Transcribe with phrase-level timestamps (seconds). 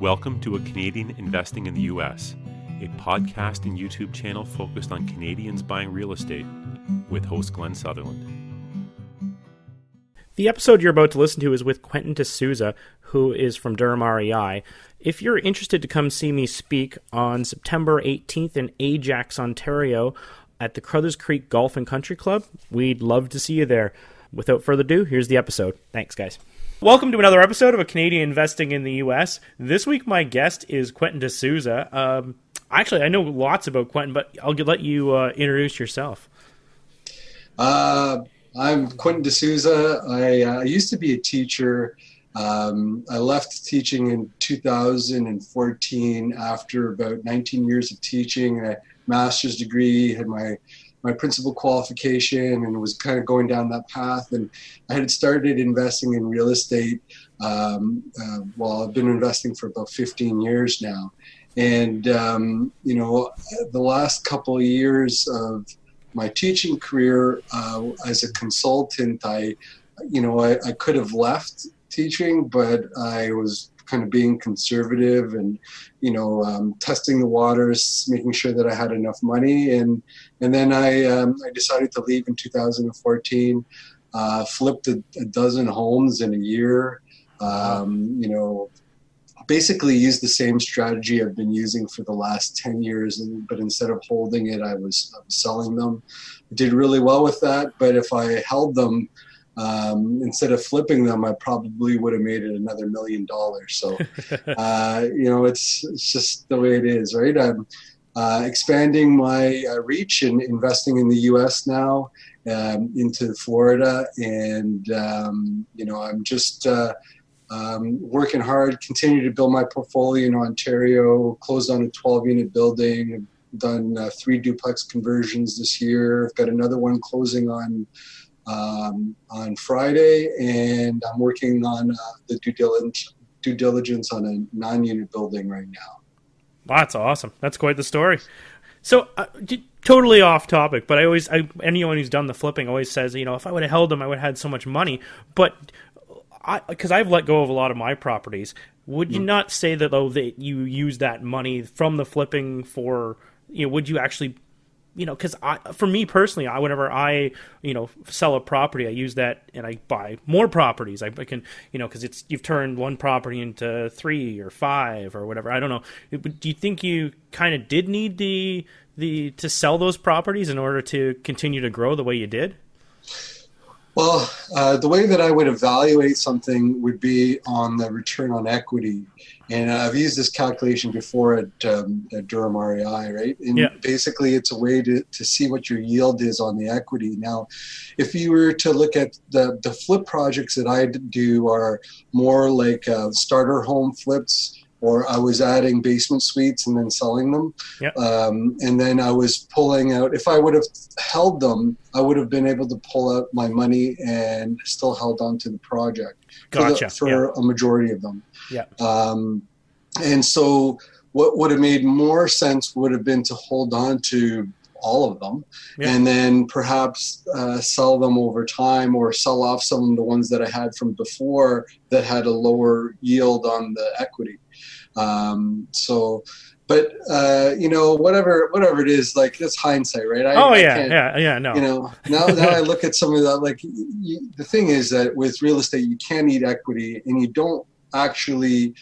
[0.00, 2.34] Welcome to A Canadian Investing in the U.S.,
[2.80, 6.46] a podcast and YouTube channel focused on Canadians buying real estate
[7.10, 8.88] with host Glenn Sutherland.
[10.36, 14.02] The episode you're about to listen to is with Quentin D'Souza, who is from Durham
[14.02, 14.62] REI.
[15.00, 20.14] If you're interested to come see me speak on September 18th in Ajax, Ontario,
[20.58, 23.92] at the Carruthers Creek Golf and Country Club, we'd love to see you there.
[24.32, 25.78] Without further ado, here's the episode.
[25.92, 26.38] Thanks, guys.
[26.82, 29.38] Welcome to another episode of A Canadian Investing in the U.S.
[29.58, 31.94] This week, my guest is Quentin D'Souza.
[31.94, 32.36] Um,
[32.70, 36.30] actually, I know lots about Quentin, but I'll let you uh, introduce yourself.
[37.58, 38.20] Uh,
[38.58, 40.00] I'm Quentin D'Souza.
[40.08, 41.98] I, uh, used to be a teacher.
[42.34, 48.64] Um, I left teaching in 2014 after about 19 years of teaching.
[48.64, 50.56] A master's degree, had my
[51.02, 54.32] my principal qualification and was kind of going down that path.
[54.32, 54.50] And
[54.88, 57.00] I had started investing in real estate.
[57.40, 61.12] Um, uh, well, I've been investing for about 15 years now.
[61.56, 63.30] And, um, you know,
[63.72, 65.66] the last couple of years of
[66.14, 69.56] my teaching career uh, as a consultant, I,
[70.08, 75.34] you know, I, I could have left teaching, but I was kind of being conservative
[75.34, 75.58] and
[76.00, 80.02] you know um, testing the waters, making sure that I had enough money, and
[80.40, 83.64] and then I um, I decided to leave in 2014.
[84.12, 87.00] Uh, flipped a, a, dozen homes in a year.
[87.40, 88.68] Um, you know,
[89.50, 93.58] basically used the same strategy I've been using for the last 10 years, and, but
[93.58, 96.04] instead of holding it, I was, I was selling them.
[96.52, 99.08] I did really well with that, but if I held them,
[99.56, 103.74] um, instead of flipping them, I probably would have made it another million dollars.
[103.74, 103.98] So,
[104.56, 107.36] uh, you know, it's it's just the way it is, right?
[108.16, 111.66] Uh, expanding my uh, reach and investing in the U.S.
[111.66, 112.10] now
[112.50, 116.66] um, into Florida, and um, you know, I'm just.
[116.66, 116.94] Uh,
[117.52, 121.36] um, working hard, continue to build my portfolio in Ontario.
[121.40, 123.26] Closed on a 12 unit building.
[123.58, 126.26] done uh, three duplex conversions this year.
[126.26, 127.88] I've got another one closing on
[128.46, 131.94] um, on Friday, and I'm working on uh,
[132.28, 135.99] the due diligence, due diligence on a non-unit building right now.
[136.76, 137.32] That's awesome.
[137.40, 138.20] That's quite the story.
[138.82, 139.26] So, uh,
[139.84, 143.24] totally off topic, but I always, I, anyone who's done the flipping always says, you
[143.24, 145.00] know, if I would have held them, I would have had so much money.
[145.34, 145.54] But
[146.42, 148.54] I, because I've let go of a lot of my properties,
[148.86, 149.24] would you mm.
[149.24, 153.16] not say that though that you use that money from the flipping for,
[153.50, 154.36] you know, would you actually
[154.96, 157.30] you know, because I, for me personally, I whenever I,
[157.62, 161.02] you know, sell a property, I use that and I buy more properties.
[161.02, 161.42] I, I can,
[161.72, 165.50] you know, because it's you've turned one property into three or five or whatever.
[165.50, 165.82] I don't know.
[166.18, 170.58] Do you think you kind of did need the the to sell those properties in
[170.58, 172.56] order to continue to grow the way you did?
[173.94, 178.46] Well, uh, the way that I would evaluate something would be on the return on
[178.46, 179.04] equity.
[179.50, 183.40] And I've used this calculation before at, um, at Durham REI, right?
[183.40, 183.70] And yeah.
[183.82, 187.16] basically, it's a way to, to see what your yield is on the equity.
[187.16, 187.48] Now,
[187.98, 191.80] if you were to look at the, the flip projects that I do, are
[192.12, 197.30] more like uh, starter home flips or I was adding basement suites and then selling
[197.30, 197.54] them.
[197.80, 197.96] Yep.
[197.96, 200.64] Um, and then I was pulling out, if I would have
[200.98, 205.20] held them, I would have been able to pull out my money and still held
[205.20, 206.88] on to the project gotcha.
[206.88, 208.22] for, the, for a majority of them.
[208.50, 208.64] Yeah.
[208.80, 209.42] Um,
[210.02, 210.78] and so
[211.12, 214.48] what would have made more sense would have been to hold on to
[214.82, 215.44] all of them
[215.80, 220.28] and then perhaps uh, sell them over time or sell off some of the ones
[220.30, 224.38] that I had from before that had a lower yield on the equity.
[224.96, 226.24] Um, so,
[226.66, 230.24] but uh, you know, whatever whatever it is, like that's hindsight, right?
[230.24, 231.38] I, oh yeah, yeah, yeah.
[231.38, 233.38] No, you know, now now I look at some of that.
[233.38, 237.28] Like you, the thing is that with real estate, you can't eat equity, and you
[237.28, 238.74] don't actually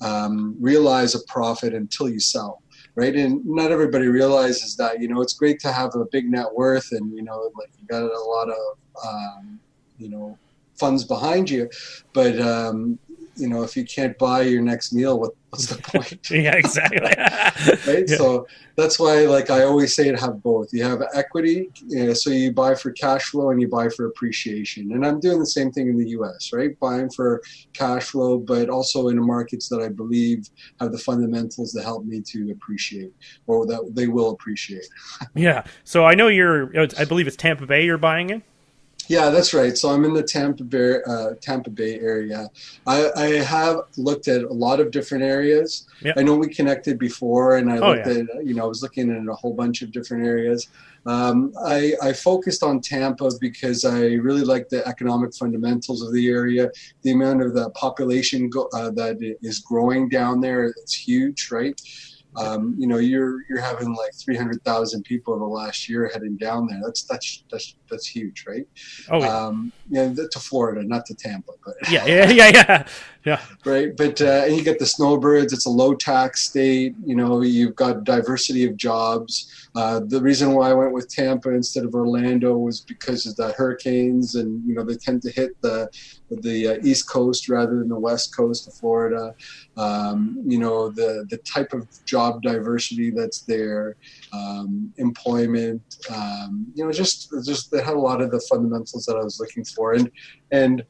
[0.00, 2.62] um, realize a profit until you sell
[2.96, 3.14] right?
[3.14, 5.00] And not everybody realizes that.
[5.00, 7.86] You know, it's great to have a big net worth, and you know, like you
[7.88, 9.60] got a lot of, um,
[9.98, 10.38] you know,
[10.78, 11.68] funds behind you,
[12.12, 12.98] but um,
[13.36, 16.18] you know, if you can't buy your next meal, what, what's the point?
[16.30, 17.00] yeah, exactly.
[17.92, 18.04] right.
[18.08, 18.16] Yeah.
[18.16, 18.46] So
[18.76, 20.72] that's why, like I always say, to have both.
[20.72, 24.06] You have equity, you know, so you buy for cash flow and you buy for
[24.06, 24.92] appreciation.
[24.92, 26.50] And I'm doing the same thing in the U.S.
[26.52, 27.42] Right, buying for
[27.72, 30.48] cash flow, but also in markets that I believe
[30.80, 33.12] have the fundamentals that help me to appreciate,
[33.46, 34.86] or that they will appreciate.
[35.34, 35.64] yeah.
[35.84, 36.72] So I know you're.
[36.98, 38.42] I believe it's Tampa Bay you're buying in.
[39.08, 39.76] Yeah, that's right.
[39.76, 42.48] So I'm in the Tampa Bay, uh, Tampa Bay area.
[42.86, 45.86] I, I, have looked at a lot of different areas.
[46.02, 46.14] Yep.
[46.18, 48.22] I know we connected before, and I oh, looked yeah.
[48.36, 50.68] at you know I was looking at a whole bunch of different areas.
[51.06, 56.28] Um, I, I, focused on Tampa because I really like the economic fundamentals of the
[56.30, 56.70] area.
[57.02, 61.78] The amount of the population go, uh, that is growing down there, it's huge, right?
[62.36, 66.66] Um, you know, you're you're having like 300,000 people in the last year heading down
[66.66, 66.80] there.
[66.84, 68.66] That's that's that's that's huge, right?
[69.10, 69.46] Oh, yeah.
[69.46, 72.86] Um, yeah, to Florida, not to Tampa, but yeah, yeah, yeah, yeah,
[73.24, 73.40] yeah.
[73.64, 75.54] Right, but uh, and you get the snowbirds.
[75.54, 76.94] It's a low tax state.
[77.04, 79.68] You know, you've got diversity of jobs.
[79.74, 83.52] Uh, the reason why I went with Tampa instead of Orlando was because of the
[83.52, 85.88] hurricanes, and you know they tend to hit the
[86.30, 89.34] the uh, East Coast rather than the West Coast of Florida.
[89.78, 93.96] Um, you know the the type of job diversity that's there,
[94.34, 95.82] um, employment.
[96.14, 99.40] Um, you know, just just they had a lot of the fundamentals that I was
[99.40, 100.10] looking for, and
[100.52, 100.84] and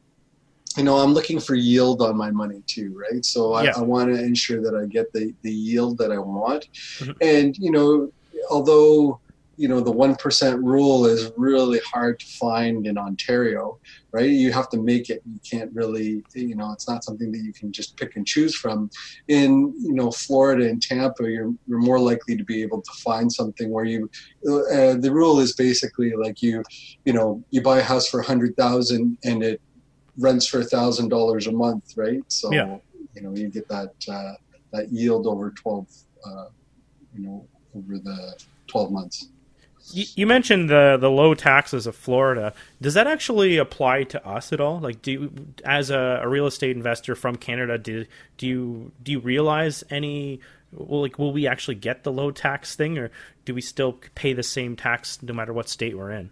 [0.77, 3.73] you know i'm looking for yield on my money too right so i, yeah.
[3.77, 7.13] I want to ensure that i get the, the yield that i want mm-hmm.
[7.21, 8.13] and you know
[8.51, 9.21] although
[9.57, 13.79] you know the one percent rule is really hard to find in Ontario,
[14.13, 14.29] right?
[14.29, 15.23] You have to make it.
[15.25, 18.55] You can't really, you know, it's not something that you can just pick and choose
[18.55, 18.91] from.
[19.29, 23.33] In you know Florida and Tampa, you're you're more likely to be able to find
[23.33, 24.11] something where you.
[24.47, 26.63] Uh, the rule is basically like you,
[27.05, 29.61] you know, you buy a house for a hundred thousand and it
[30.19, 32.23] rents for a thousand dollars a month, right?
[32.29, 32.79] So yeah.
[33.15, 34.35] you know you get that uh,
[34.73, 35.89] that yield over twelve,
[36.27, 36.47] uh,
[37.15, 37.47] you know,
[37.77, 39.29] over the 12 months.
[39.93, 42.55] You mentioned the the low taxes of Florida.
[42.81, 44.81] Does that actually apply to us at all?
[44.81, 45.33] Like, do you,
[45.63, 48.07] as a, a, real estate investor from Canada, do
[48.39, 50.41] do you do you realize any?
[50.73, 53.11] Well, like, will we actually get the low tax thing, or
[53.45, 56.31] do we still pay the same tax no matter what state we're in?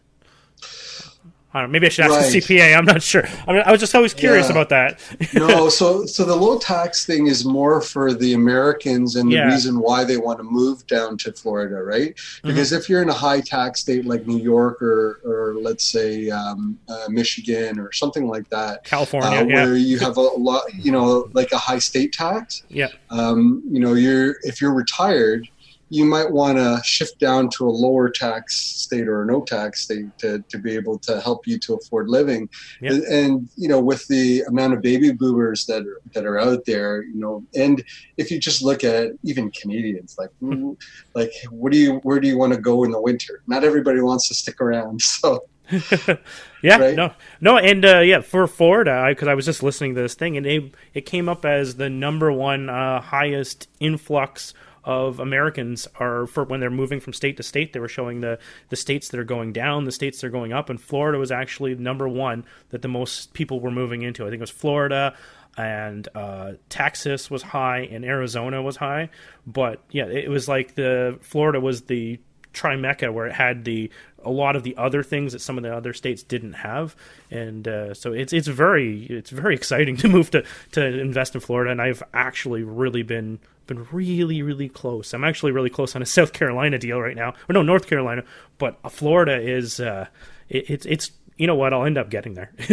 [1.55, 2.33] I don't know, maybe I should ask right.
[2.33, 2.77] the CPA.
[2.77, 3.25] I'm not sure.
[3.47, 4.53] I, mean, I was just always curious yeah.
[4.53, 5.01] about that.
[5.35, 9.45] no, so so the low tax thing is more for the Americans and the yeah.
[9.47, 12.15] reason why they want to move down to Florida, right?
[12.15, 12.49] Mm-hmm.
[12.49, 12.81] Because mm-hmm.
[12.81, 16.79] if you're in a high tax state like New York or or let's say um,
[16.89, 19.87] uh, Michigan or something like that, California, uh, where yeah.
[19.87, 22.63] you have a lot, you know, like a high state tax.
[22.69, 22.89] Yeah.
[23.11, 25.49] Um, you know, you're if you're retired
[25.93, 29.83] you might want to shift down to a lower tax state or a no tax
[29.83, 32.49] state to, to be able to help you to afford living.
[32.81, 32.93] Yep.
[32.93, 36.65] And, and, you know, with the amount of baby boomers that are, that are out
[36.65, 37.85] there, you know, and
[38.17, 40.73] if you just look at even Canadians, like, mm-hmm.
[41.15, 43.43] like, what do you, where do you want to go in the winter?
[43.47, 45.03] Not everybody wants to stick around.
[45.23, 45.45] So,
[46.63, 46.97] yeah, right?
[46.97, 50.15] no, no, and uh, yeah, for Florida, because I, I, was just listening to this
[50.15, 54.53] thing, and it, it came up as the number one uh, highest influx
[54.85, 57.73] of Americans are for when they're moving from state to state.
[57.73, 58.39] They were showing the
[58.69, 61.31] the states that are going down, the states that are going up, and Florida was
[61.31, 64.25] actually number one that the most people were moving into.
[64.25, 65.15] I think it was Florida
[65.57, 69.11] and uh, Texas was high and Arizona was high,
[69.47, 72.19] but yeah, it was like the Florida was the
[72.53, 73.91] trimecca where it had the
[74.25, 76.97] a lot of the other things that some of the other states didn't have,
[77.31, 81.41] and uh, so it's it's very it's very exciting to move to to invest in
[81.41, 85.13] Florida, and I've actually really been been really, really close.
[85.13, 88.25] I'm actually really close on a South Carolina deal right now, or no, North Carolina.
[88.59, 90.07] But Florida is uh,
[90.49, 91.73] it, it's it's you know what?
[91.73, 92.53] I'll end up getting there.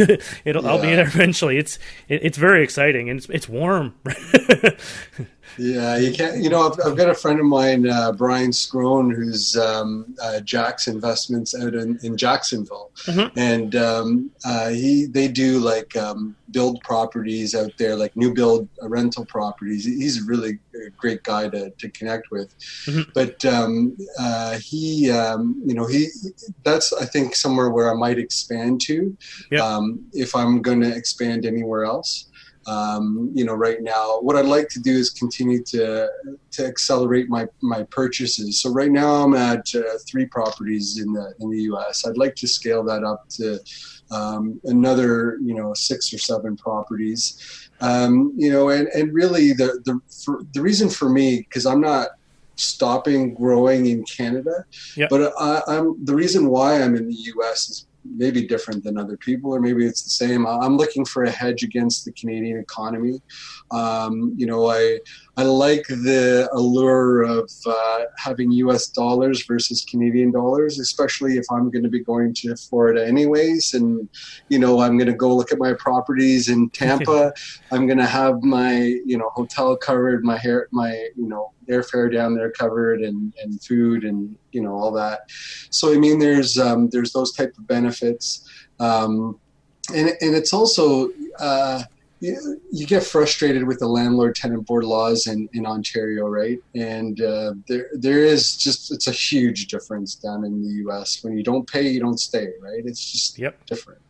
[0.46, 0.70] It'll yeah.
[0.70, 1.58] I'll be there eventually.
[1.58, 3.96] It's it, it's very exciting and it's it's warm.
[5.58, 6.42] Yeah, you can't.
[6.42, 10.40] You know, I've, I've got a friend of mine, uh, Brian Scrone, who's um, uh,
[10.42, 13.38] Jack's Investments out in, in Jacksonville, mm-hmm.
[13.38, 18.68] and um, uh, he they do like um, build properties out there, like new build
[18.82, 19.86] uh, rental properties.
[19.86, 20.60] He's a really
[20.98, 23.10] great guy to, to connect with, mm-hmm.
[23.14, 26.08] but um, uh, he, um, you know, he
[26.64, 29.16] that's I think somewhere where I might expand to,
[29.52, 29.62] yeah.
[29.62, 32.29] Um, if I'm going to expand anywhere else.
[32.70, 36.08] Um, you know, right now, what I'd like to do is continue to
[36.52, 38.62] to accelerate my my purchases.
[38.62, 42.06] So right now, I'm at uh, three properties in the in the U.S.
[42.06, 43.60] I'd like to scale that up to
[44.12, 47.70] um, another, you know, six or seven properties.
[47.82, 51.82] Um, you know, and and really the the for, the reason for me because I'm
[51.82, 52.10] not
[52.56, 55.10] stopping growing in Canada, yep.
[55.10, 57.70] but I, I'm the reason why I'm in the U.S.
[57.70, 60.46] is maybe different than other people, or maybe it's the same.
[60.46, 63.22] I'm looking for a hedge against the Canadian economy.
[63.72, 65.00] Um, you know, I
[65.40, 68.88] I like the allure of uh, having U.S.
[68.88, 74.10] dollars versus Canadian dollars, especially if I'm going to be going to Florida anyways, and
[74.50, 77.32] you know I'm going to go look at my properties in Tampa.
[77.72, 82.12] I'm going to have my you know hotel covered, my hair, my you know airfare
[82.12, 85.22] down there covered, and and food and you know all that.
[85.70, 88.46] So I mean, there's um, there's those type of benefits.
[88.82, 89.40] Um,
[89.96, 91.84] and and it's also uh,
[92.20, 96.60] you, you, get frustrated with the landlord tenant board laws in, in Ontario, right?
[96.76, 101.24] And uh, there there is just it's a huge difference down in the U.S.
[101.24, 102.84] When you don't pay, you don't stay, right?
[102.86, 103.66] It's just yep.
[103.66, 104.02] different.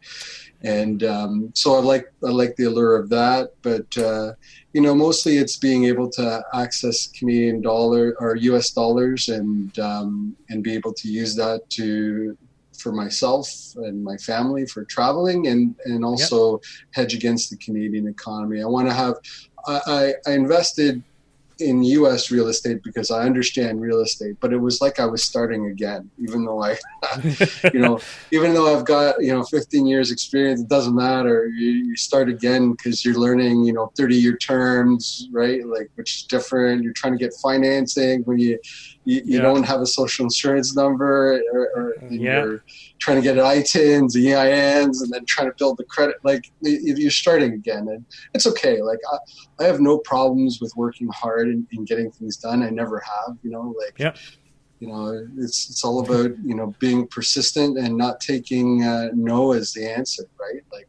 [0.61, 4.33] And um, so I like I like the allure of that, but uh,
[4.73, 8.71] you know mostly it's being able to access Canadian dollar or U.S.
[8.71, 12.37] dollars and um, and be able to use that to
[12.79, 16.61] for myself and my family for traveling and and also yep.
[16.91, 18.61] hedge against the Canadian economy.
[18.61, 19.15] I want to have
[19.67, 21.03] I, I invested
[21.59, 22.31] in U.S.
[22.31, 26.09] real estate because I understand real estate, but it was like I was starting again,
[26.17, 26.77] even though I,
[27.73, 27.99] you know,
[28.31, 31.47] even though I've got you know 15 years experience, it doesn't matter.
[31.47, 35.65] You, you start again because you're learning, you know, 30 year terms, right?
[35.65, 36.83] Like which is different.
[36.83, 38.59] You're trying to get financing when you
[39.09, 39.41] you, you yeah.
[39.41, 42.43] don't have a social insurance number, or, or yeah.
[42.43, 42.63] you're
[42.99, 46.17] trying to get an ITINs, EINs, and then trying to build the credit.
[46.23, 48.81] Like you're starting again, and it's okay.
[48.81, 52.61] Like I, I have no problems with working hard and, and getting things done.
[52.61, 53.37] I never have.
[53.43, 53.95] You know, like.
[53.97, 54.13] Yeah.
[54.81, 59.51] You know, it's it's all about you know being persistent and not taking uh, no
[59.51, 60.63] as the answer, right?
[60.71, 60.87] Like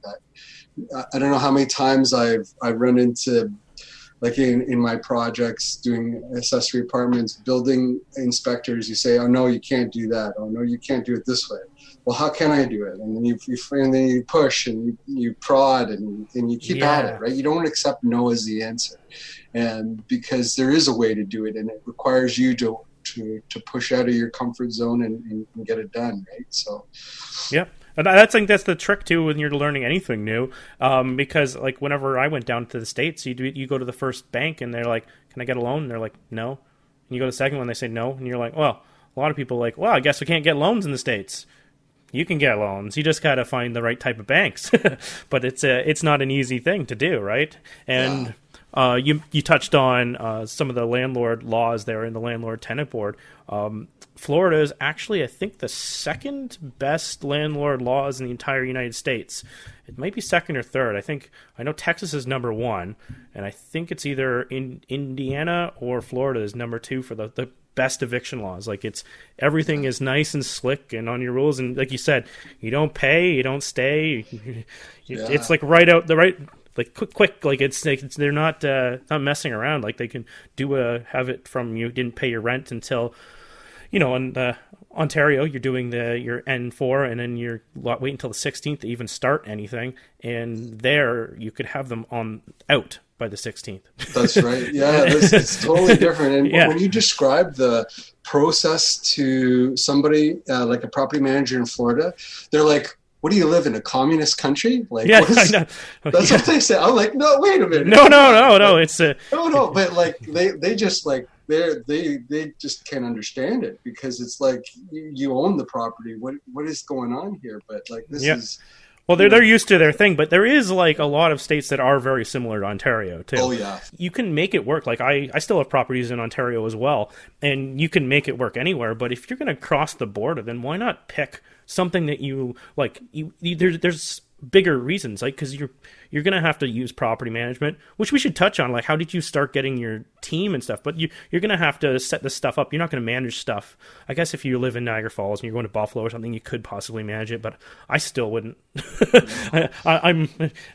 [0.95, 3.53] I, I don't know how many times I've I've run into
[4.21, 9.61] like in, in my projects doing accessory apartments building inspectors you say oh no you
[9.61, 10.35] can't do that.
[10.39, 11.59] Oh no you can't do it this way.
[12.05, 12.99] Well how can i do it?
[12.99, 16.59] And then you, you and then you push and you, you prod and, and you
[16.59, 16.99] keep yeah.
[16.99, 17.33] at it right?
[17.33, 18.99] You don't accept no as the answer.
[19.55, 23.43] And because there is a way to do it and it requires you to to,
[23.49, 26.47] to push out of your comfort zone and, and, and get it done right?
[26.51, 26.85] So
[27.51, 27.71] yep
[28.03, 32.19] that's like that's the trick too when you're learning anything new, um, because like whenever
[32.19, 34.73] I went down to the states, you do you go to the first bank and
[34.73, 36.59] they're like, "Can I get a loan?" And they're like, "No." And
[37.17, 38.83] you go to the second one, they say no, and you're like, "Well."
[39.17, 41.45] A lot of people like, "Well, I guess we can't get loans in the states."
[42.13, 42.97] You can get loans.
[42.97, 44.71] You just gotta find the right type of banks,
[45.31, 47.57] but it's a it's not an easy thing to do, right?
[47.87, 48.33] And yeah.
[48.73, 52.63] Uh, you you touched on uh, some of the landlord laws there in the landlord
[52.63, 53.17] tenant board.
[53.49, 58.95] Um, Florida is actually, I think, the second best landlord laws in the entire United
[58.95, 59.43] States.
[59.87, 60.95] It might be second or third.
[60.95, 62.97] I think I know Texas is number one,
[63.35, 67.49] and I think it's either in Indiana or Florida is number two for the, the
[67.75, 68.69] best eviction laws.
[68.69, 69.05] Like it's
[69.39, 71.59] everything is nice and slick and on your rules.
[71.59, 72.27] And like you said,
[72.61, 74.27] you don't pay, you don't stay.
[75.07, 75.27] yeah.
[75.31, 76.39] It's like right out the right
[76.81, 80.09] like quick quick like it's, like it's they're not uh, not messing around like they
[80.09, 80.25] can
[80.57, 83.15] do a have it from you didn't pay your rent until
[83.91, 84.55] you know, in uh,
[84.93, 89.09] Ontario, you're doing the your N4, and then you're wait until the 16th to even
[89.09, 93.83] start anything, and there you could have them on out by the 16th.
[94.15, 94.69] That's right.
[94.73, 96.35] Yeah, this, it's totally different.
[96.35, 96.69] And yeah.
[96.69, 97.87] when you describe the
[98.23, 102.15] process to somebody uh, like a property manager in Florida,
[102.51, 104.87] they're like, what do you live in a communist country?
[104.91, 105.67] Like, yeah, that's yeah.
[106.05, 106.79] what they say.
[106.79, 107.87] I'm like, no, wait a minute.
[107.87, 108.77] No, no, no, no.
[108.77, 109.71] It's a no, no.
[109.71, 114.41] But like, they they just like they they they just can't understand it because it's
[114.41, 116.17] like you, you, own the property.
[116.17, 117.61] What what is going on here?
[117.69, 118.39] But like this yep.
[118.39, 118.59] is.
[119.07, 121.69] Well, they're they're used to their thing, but there is like a lot of states
[121.71, 123.39] that are very similar to Ontario too.
[123.39, 124.87] Oh yeah, you can make it work.
[124.87, 127.11] Like I, I still have properties in Ontario as well,
[127.43, 128.95] and you can make it work anywhere.
[128.95, 132.55] But if you're going to cross the border, then why not pick something that you
[132.77, 133.01] like?
[133.13, 135.71] You, you there's there's bigger reasons, like because you're
[136.11, 138.73] you're going to have to use property management, which we should touch on.
[138.73, 140.83] Like, how did you start getting your team and stuff?
[140.83, 142.73] But you, you're going to have to set this stuff up.
[142.73, 143.77] You're not going to manage stuff.
[144.09, 146.33] I guess if you live in Niagara Falls and you're going to Buffalo or something,
[146.33, 147.57] you could possibly manage it, but
[147.89, 148.57] I still wouldn't.
[149.13, 150.29] I, I'm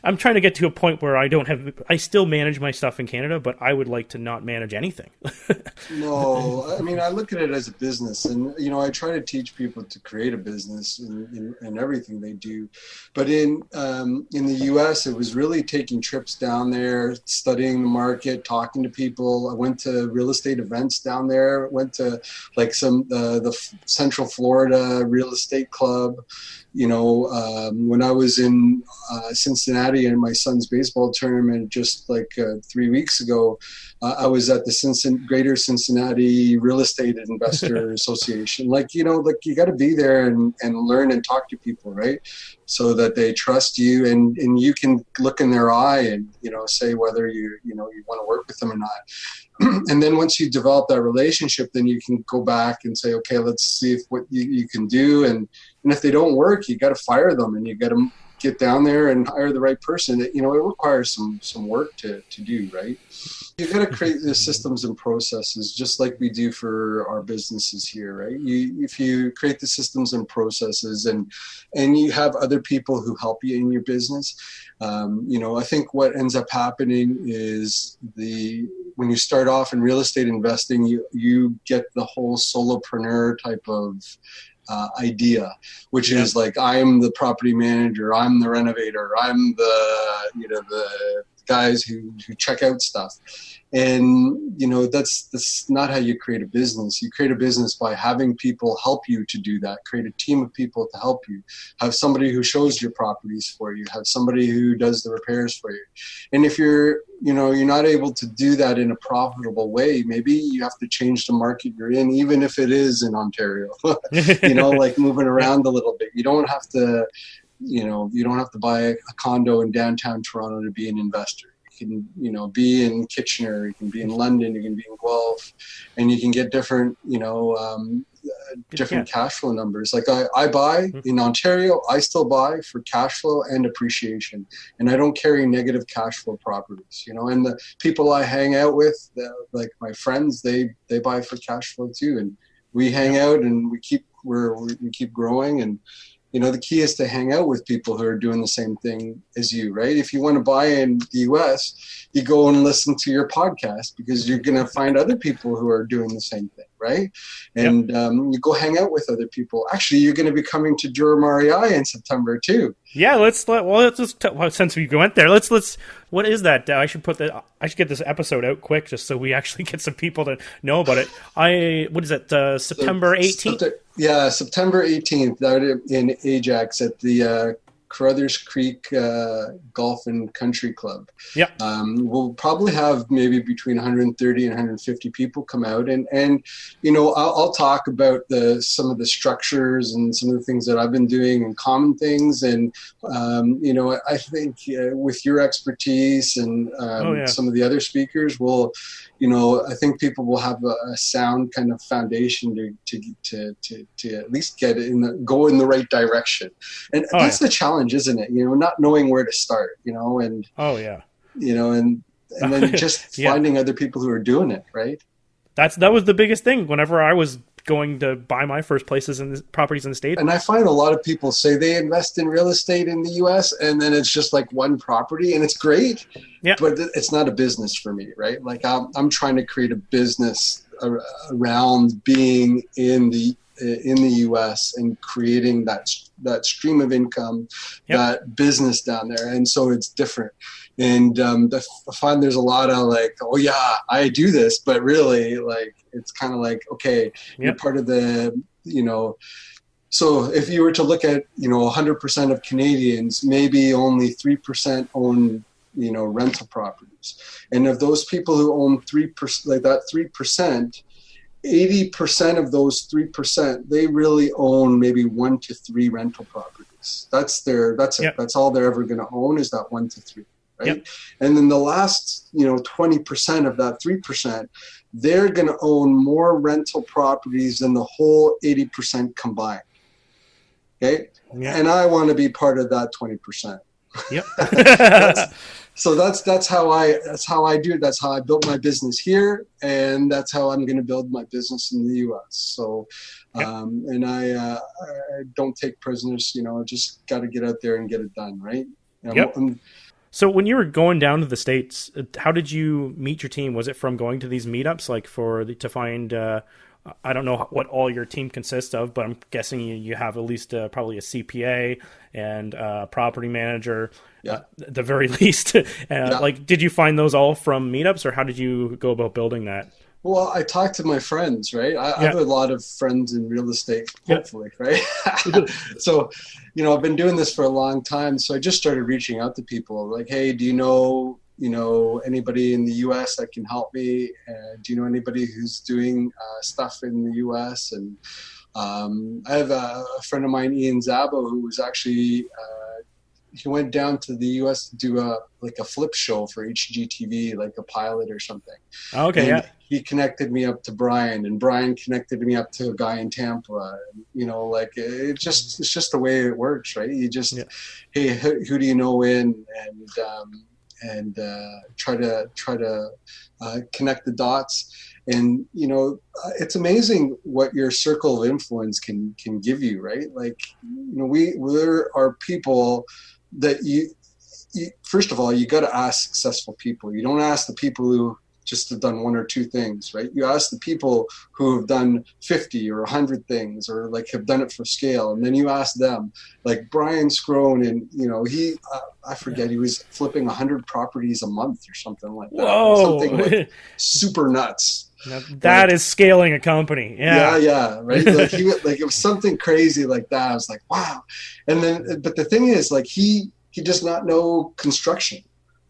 [0.04, 1.72] I'm trying to get to a point where I don't have.
[1.88, 5.10] I still manage my stuff in Canada, but I would like to not manage anything.
[5.90, 9.12] no, I mean I look at it as a business, and you know I try
[9.12, 12.68] to teach people to create a business in, in, in everything they do.
[13.14, 17.82] But in um, in the U.S., it was was really taking trips down there, studying
[17.82, 19.50] the market, talking to people.
[19.50, 21.66] I went to real estate events down there.
[21.66, 22.20] Went to
[22.56, 23.52] like some uh, the
[23.86, 26.14] Central Florida Real Estate Club.
[26.74, 32.08] You know, um, when I was in uh, Cincinnati in my son's baseball tournament just
[32.08, 33.58] like uh, three weeks ago,
[34.18, 38.68] I was at the Cincinnati, Greater Cincinnati Real Estate Investor Association.
[38.68, 41.58] Like, you know, like you got to be there and, and learn and talk to
[41.58, 42.18] people, right?
[42.66, 46.50] So that they trust you and, and you can look in their eye and, you
[46.50, 49.00] know, say whether you, you know, you want to work with them or not.
[49.88, 53.38] and then once you develop that relationship, then you can go back and say, okay,
[53.38, 55.24] let's see if what you, you can do.
[55.24, 55.48] And,
[55.84, 58.10] and if they don't work, you got to fire them and you got to
[58.40, 61.66] get down there and hire the right person, it, you know, it requires some some
[61.66, 62.98] work to to do, right?
[63.58, 67.88] You got to create the systems and processes just like we do for our businesses
[67.88, 68.38] here, right?
[68.38, 71.32] You if you create the systems and processes and
[71.74, 74.36] and you have other people who help you in your business,
[74.82, 79.72] um, you know, I think what ends up happening is the when you start off
[79.72, 84.02] in real estate investing, you you get the whole solopreneur type of
[84.68, 85.50] uh, idea,
[85.90, 86.20] which yeah.
[86.20, 91.82] is like I'm the property manager, I'm the renovator, I'm the you know the guys
[91.82, 93.14] who, who check out stuff.
[93.72, 97.02] And you know that's that's not how you create a business.
[97.02, 100.42] You create a business by having people help you to do that create a team
[100.42, 101.42] of people to help you.
[101.80, 103.84] Have somebody who shows your properties for you.
[103.92, 105.84] Have somebody who does the repairs for you.
[106.32, 110.04] And if you're you know you're not able to do that in a profitable way
[110.06, 113.68] maybe you have to change the market you're in even if it is in ontario.
[114.42, 116.10] You know like moving around a little bit.
[116.14, 117.06] You don't have to
[117.60, 120.98] you know you don't have to buy a condo in downtown toronto to be an
[120.98, 124.74] investor You can you know be in Kitchener, you can be in London, you can
[124.74, 125.52] be in Guelph,
[125.96, 128.04] and you can get different you know um,
[128.70, 129.12] different yeah.
[129.12, 129.92] cash flow numbers.
[129.92, 131.00] Like I, I buy mm-hmm.
[131.04, 134.46] in Ontario, I still buy for cash flow and appreciation,
[134.78, 137.04] and I don't carry negative cash flow properties.
[137.06, 138.98] You know, and the people I hang out with,
[139.52, 142.36] like my friends, they they buy for cash flow too, and
[142.72, 145.78] we hang out and we keep we're we keep growing and
[146.32, 148.76] you know the key is to hang out with people who are doing the same
[148.76, 149.96] thing as you right?
[149.96, 153.96] If you want to buy in the us you go and listen to your podcast
[153.96, 157.10] because you're going to find other people who are doing the same thing right?
[157.54, 157.96] And yep.
[157.96, 159.66] um, you go hang out with other people.
[159.72, 162.74] Actually you're going to be coming to Durham REI in september too.
[162.92, 165.78] Yeah let's let well let's just well, since we went there let's let's
[166.10, 166.70] what is that?
[166.70, 169.64] I should put that i should get this episode out quick just so we actually
[169.72, 171.08] get some people to know about it.
[171.36, 177.22] I what is it uh, september 18th yeah, September 18th out in Ajax at the
[177.22, 177.52] uh,
[177.96, 181.08] Carruthers Creek uh, Golf and Country Club.
[181.34, 181.48] Yeah.
[181.60, 186.44] Um, we'll probably have maybe between 130 and 150 people come out, and and
[186.82, 190.42] you know I'll, I'll, talk about the some of the structures and some of the
[190.42, 192.74] things that I've been doing and common things, and
[193.04, 197.24] um, you know I think uh, with your expertise and um, oh, yeah.
[197.24, 198.72] some of the other speakers, will
[199.18, 203.14] you know, I think people will have a, a sound kind of foundation to, to,
[203.22, 206.50] to, to, to at least get in the, go in the right direction.
[206.92, 207.46] And oh, that's yeah.
[207.46, 208.30] the challenge, isn't it?
[208.30, 211.02] You know, not knowing where to start, you know, and, oh yeah,
[211.38, 212.02] you know, and,
[212.40, 213.32] and then just yeah.
[213.32, 214.64] finding other people who are doing it.
[214.72, 215.02] Right.
[215.54, 219.20] That's, that was the biggest thing whenever I was going to buy my first places
[219.20, 220.18] in the properties in the state.
[220.18, 223.10] And I find a lot of people say they invest in real estate in the
[223.10, 223.52] U.S.
[223.60, 226.06] and then it's just like one property and it's great,
[226.42, 226.54] yeah.
[226.58, 228.42] but it's not a business for me, right?
[228.42, 230.64] Like I'm, I'm trying to create a business
[231.30, 234.74] around being in the in the U.S.
[234.76, 235.90] and creating that
[236.22, 237.48] that stream of income,
[237.88, 237.98] yep.
[237.98, 240.32] that business down there, and so it's different.
[240.78, 244.82] And um, I find there's a lot of like, oh yeah, I do this, but
[244.82, 247.38] really, like, it's kind of like, okay, yep.
[247.38, 249.16] you're part of the, you know.
[249.88, 254.88] So if you were to look at, you know, 100% of Canadians, maybe only 3%
[254.94, 257.20] own, you know, rental properties.
[257.52, 260.82] And of those people who own 3%, like that 3%,
[261.44, 267.06] 80% of those 3%, they really own maybe one to three rental properties.
[267.10, 268.14] That's their, that's yep.
[268.14, 268.16] it.
[268.18, 270.24] That's all they're ever going to own is that one to three.
[270.58, 270.68] Right.
[270.68, 270.86] Yep.
[271.20, 274.48] And then the last, you know, 20% of that 3%,
[274.94, 279.60] they're going to own more rental properties than the whole 80% combined.
[280.82, 281.08] Okay.
[281.36, 281.56] Yep.
[281.56, 283.58] And I want to be part of that 20%.
[284.10, 284.24] Yep.
[285.74, 287.80] so that's that's how I that's how I do it.
[287.80, 291.24] That's how I built my business here, and that's how I'm going to build my
[291.24, 292.22] business in the U.S.
[292.28, 292.86] So,
[293.34, 296.32] um, and I, uh, I don't take prisoners.
[296.34, 298.66] You know, I just got to get out there and get it done, right?
[299.02, 299.36] You know, yep.
[299.36, 299.60] I'm,
[300.16, 303.28] so when you were going down to the states, uh, how did you meet your
[303.28, 303.52] team?
[303.52, 306.40] Was it from going to these meetups, like for the, to find uh,
[307.04, 310.16] I don't know what all your team consists of, but I'm guessing you, you have
[310.16, 311.82] at least uh, probably a CPA
[312.14, 313.90] and a property manager,
[314.22, 314.32] yeah.
[314.32, 315.54] uh, at the very least.
[315.56, 316.18] uh, yeah.
[316.18, 319.44] Like, did you find those all from meetups, or how did you go about building
[319.44, 319.70] that?
[320.06, 321.76] Well, I talk to my friends, right?
[321.76, 321.94] I, yeah.
[321.96, 324.80] I have a lot of friends in real estate, hopefully, right?
[325.78, 326.10] so,
[326.54, 329.20] you know, I've been doing this for a long time, so I just started reaching
[329.20, 333.16] out to people, like, "Hey, do you know you know anybody in the U.S.
[333.16, 334.10] that can help me?
[334.28, 337.72] Uh, do you know anybody who's doing uh, stuff in the U.S.
[337.72, 337.96] and
[338.54, 342.82] um, I have a, a, friend of mine, Ian Zabo, who was actually uh,
[343.32, 344.70] he went down to the U.S.
[344.70, 348.56] to do a like a flip show for HGTV, like a pilot or something.
[348.94, 349.50] Okay, And yeah.
[349.68, 353.10] He connected me up to Brian, and Brian connected me up to a guy in
[353.10, 353.78] Tampa.
[354.14, 356.90] You know, like it just it's just the way it works, right?
[356.90, 357.44] You just Yeah.
[357.92, 360.46] hey, who, who do you know in and um,
[360.82, 362.90] and uh, try to try to
[363.40, 364.72] uh, connect the dots.
[365.08, 369.80] And you know, uh, it's amazing what your circle of influence can can give you,
[369.80, 370.06] right?
[370.14, 372.84] Like, you know, we there are people
[373.38, 373.90] that you,
[374.54, 376.94] you first of all you got to ask successful people.
[376.94, 380.08] You don't ask the people who just have done one or two things, right?
[380.14, 384.40] You ask the people who have done 50 or 100 things or like have done
[384.40, 385.12] it for scale.
[385.12, 386.12] And then you ask them,
[386.44, 391.22] like Brian Scrone, and you know, he, uh, I forget, he was flipping 100 properties
[391.22, 392.36] a month or something like that.
[392.36, 394.90] Whoa, Something like super nuts.
[395.08, 396.96] Now, that is scaling a company.
[396.98, 398.04] Yeah, Yeah, yeah, right.
[398.06, 400.30] Like he like it was something crazy like that.
[400.30, 401.02] I was like, wow.
[401.46, 405.18] And then, but the thing is, like he he does not know construction.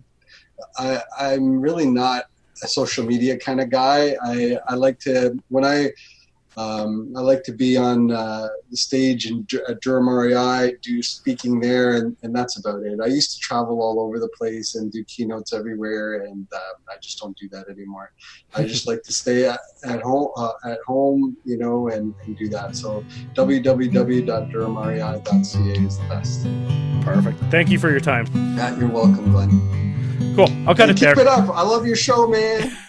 [0.77, 2.25] I, I'm really not
[2.63, 4.17] a social media kind of guy.
[4.23, 5.91] I, I like to when I
[6.57, 11.61] um, I like to be on uh, the stage in, at Durham REI, do speaking
[11.61, 12.99] there, and, and that's about it.
[13.03, 16.95] I used to travel all over the place and do keynotes everywhere, and uh, I
[17.01, 18.13] just don't do that anymore.
[18.55, 22.39] I just like to stay at, at home, uh, at home, you know, and, and
[22.39, 22.77] do that.
[22.77, 26.47] So www.durhamrei.ca is the best.
[27.05, 27.41] Perfect.
[27.51, 28.27] Thank you for your time.
[28.55, 29.61] Matt, you're welcome, Glenn.
[30.37, 30.49] Cool.
[30.67, 31.21] I'll cut it keep there.
[31.21, 31.49] it up.
[31.51, 32.77] I love your show, man.